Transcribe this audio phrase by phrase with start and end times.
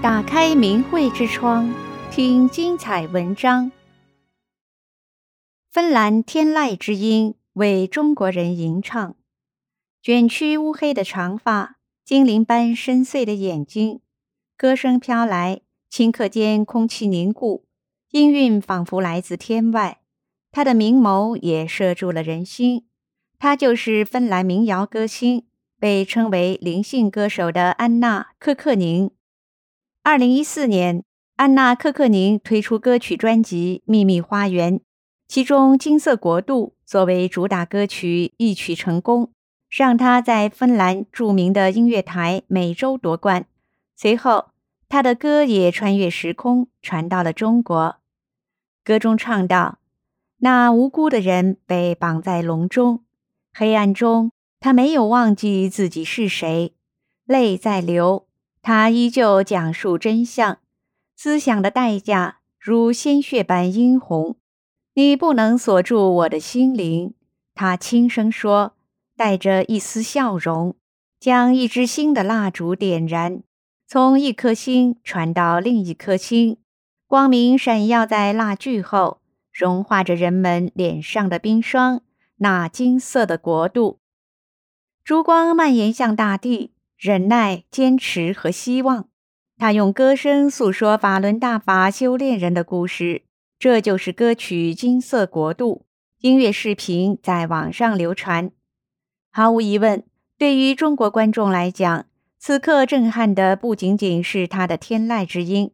[0.00, 1.74] 打开明慧之窗，
[2.08, 3.72] 听精彩文章。
[5.72, 9.16] 芬兰天籁之音为中国人吟唱，
[10.00, 14.00] 卷曲乌黑的长发，精灵般深邃的眼睛，
[14.56, 17.64] 歌声飘来，顷刻间空气凝固，
[18.12, 19.98] 音韵仿佛来自天外。
[20.52, 22.86] 他的明眸也射住了人心。
[23.40, 25.44] 他就是芬兰民谣歌星，
[25.80, 29.10] 被称为灵性歌手的安娜·柯克宁。
[30.08, 31.04] 二零一四年，
[31.36, 34.78] 安娜·柯克宁推出歌曲专辑《秘密花园》，
[35.28, 39.30] 其中《金色国度》作为主打歌曲一曲成功，
[39.68, 43.44] 让她在芬兰著名的音乐台每周夺冠。
[43.96, 44.46] 随后，
[44.88, 47.96] 她的歌也穿越时空，传到了中国。
[48.82, 49.78] 歌中唱道
[50.40, 53.04] ：“那无辜的人被绑在笼中，
[53.52, 56.72] 黑暗中，他没有忘记自己是谁，
[57.26, 58.24] 泪在流。”
[58.62, 60.58] 他依旧讲述真相，
[61.16, 64.36] 思想的代价如鲜血般殷红。
[64.94, 67.14] 你不能锁住我的心灵，
[67.54, 68.74] 他轻声说，
[69.16, 70.74] 带着一丝笑容，
[71.20, 73.42] 将一支新的蜡烛点燃，
[73.86, 76.56] 从一颗星传到另一颗星，
[77.06, 79.20] 光明闪耀在蜡炬后，
[79.52, 82.02] 融化着人们脸上的冰霜。
[82.40, 83.98] 那金色的国度，
[85.02, 86.72] 烛光蔓延向大地。
[86.98, 89.08] 忍耐、坚持和希望，
[89.56, 93.22] 他用歌声诉说法轮大法修炼人的故事。
[93.56, 95.84] 这就是歌曲《金色国度》。
[96.22, 98.50] 音乐视频在网上流传。
[99.30, 100.02] 毫无疑问，
[100.36, 105.70] 对于中国观众来讲，此刻震撼的不仅仅是他的天籁之音。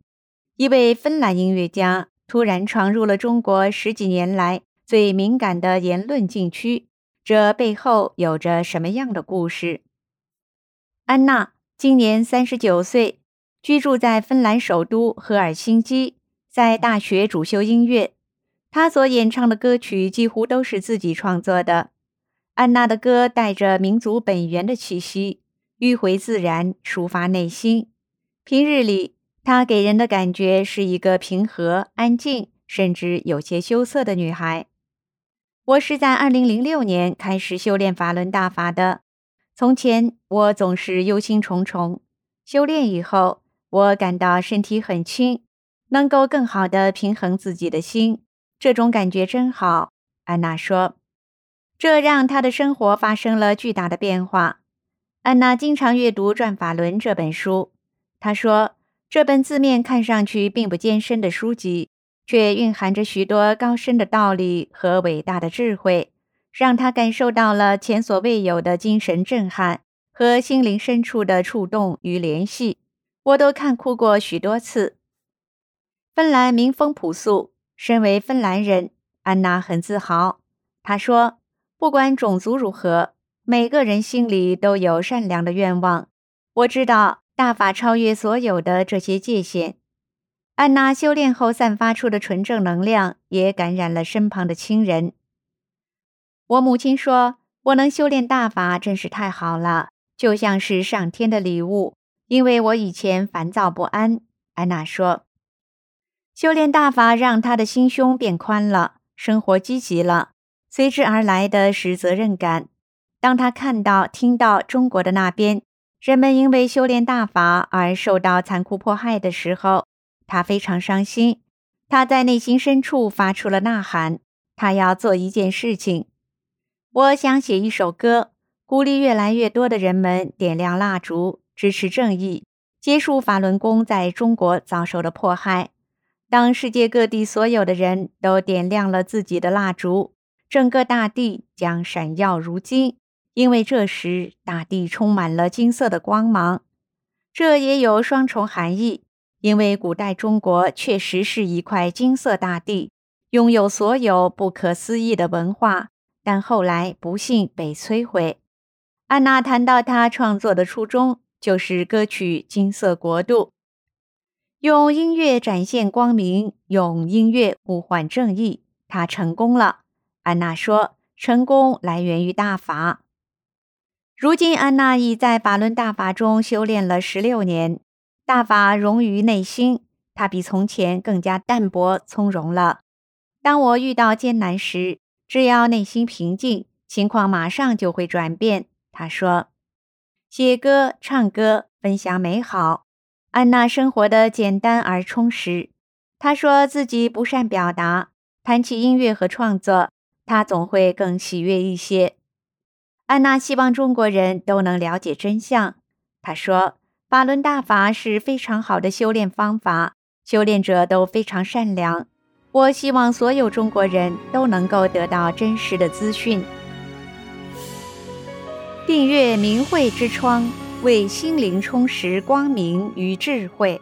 [0.58, 6.88] 一位芬兰音乐家突然闯入了中国十几年来最敏感的言论禁区，
[7.24, 9.80] 这背后有着什么样的故事？
[11.06, 13.20] 安娜今年三十九岁，
[13.60, 16.16] 居住在芬兰首都赫尔辛基，
[16.50, 18.14] 在大学主修音乐。
[18.70, 21.90] 她所演唱的歌曲几乎都是自己创作的。
[22.54, 25.40] 安娜的歌带着民族本源的气息，
[25.78, 27.90] 迂回自然，抒发内心。
[28.42, 34.64] 平日里，她给人的感觉是一个平和、安静，甚至有些羞涩的女孩。
[35.66, 39.02] 我是在二零零六年开始修炼法轮大法的。
[39.56, 42.00] 从前我总是忧心忡忡，
[42.44, 45.42] 修炼以后，我感到身体很轻，
[45.90, 48.24] 能够更好地平衡自己的心，
[48.58, 49.92] 这种感觉真好。
[50.24, 50.96] 安娜说，
[51.78, 54.58] 这让她的生活发生了巨大的变化。
[55.22, 57.70] 安娜经常阅读《转法轮》这本书，
[58.18, 58.72] 她说，
[59.08, 61.88] 这本字面看上去并不艰深的书籍，
[62.26, 66.10] 却蕴含着许多高深的道理和伟大的智慧。
[66.54, 69.80] 让他感受到了前所未有的精神震撼
[70.12, 72.78] 和心灵深处的触动与联系，
[73.24, 74.96] 我都看哭过许多次。
[76.14, 78.90] 芬兰民风朴素，身为芬兰人，
[79.24, 80.38] 安娜很自豪。
[80.84, 81.38] 她说
[81.76, 86.08] ：“不管种族如何，每个人心里都有善良的愿望。
[86.52, 89.74] 我知道大法超越所有的这些界限。”
[90.54, 95.14] 安娜修炼后散发出的纯正能量，也感染了身旁的亲人。
[96.46, 101.94] 我母亲说：“我能修炼大法真是太好了，就像是上天的礼物。
[102.26, 104.20] 因为我以前烦躁不安。”
[104.54, 105.24] 安娜说
[106.34, 110.30] ：“修炼大法让她的心胸变宽了，生活积极了，
[110.70, 112.68] 随之而来的是责任感。
[113.20, 115.62] 当他看到、听到中国的那边
[115.98, 119.86] 人们因为修炼大法而受到残酷迫害的时候，
[120.26, 121.40] 他非常伤心。
[121.88, 124.18] 他在内心深处发出了呐喊：
[124.54, 126.06] 他要做一件事情。”
[126.94, 128.30] 我想写一首歌，
[128.66, 132.44] 鼓励越来越多的人们点亮蜡烛，支持正义，
[132.80, 135.70] 结束法轮功在中国遭受的迫害。
[136.30, 140.12] 当世界各地所有的人都点亮了自己的蜡烛，
[140.48, 142.96] 整个大地将闪耀如金，
[143.32, 146.62] 因为这时大地充满了金色的光芒。
[147.32, 149.02] 这也有双重含义，
[149.40, 152.92] 因为古代中国确实是一块金色大地，
[153.30, 155.88] 拥有所有不可思议的文化。
[156.24, 158.38] 但后来不幸被摧毁。
[159.06, 163.34] 安娜谈到她创作的初衷，就是歌曲《金色国度》，
[164.60, 168.62] 用音乐展现光明，用音乐呼唤正义。
[168.88, 169.80] 她成功了。
[170.22, 173.02] 安娜说：“成功来源于大法。”
[174.16, 177.78] 如今，安娜已在法轮大法中修炼了十六年，
[178.24, 179.84] 大法融于内心，
[180.14, 182.80] 她比从前更加淡泊从容了。
[183.42, 184.98] 当我遇到艰难时，
[185.34, 188.66] 只要内心平静，情况马上就会转变。
[188.92, 189.48] 他说
[190.30, 192.86] ：“写歌、唱歌、分享美好，
[193.32, 195.70] 安娜生活的简单而充实。
[196.20, 198.10] 她说自己不善表达，
[198.44, 199.90] 谈起音乐和创作，
[200.24, 202.14] 她总会更喜悦一些。
[203.06, 205.74] 安娜希望中国人都能了解真相。
[206.22, 206.76] 她说
[207.10, 212.06] ：“法轮大法是非常好的修炼方法，修炼者都非常善良。
[212.54, 216.40] 我希望所有中国人都能够得到真实的资讯。”
[218.86, 220.48] 订阅明慧之窗，
[220.84, 223.80] 为心灵充实光明与智慧。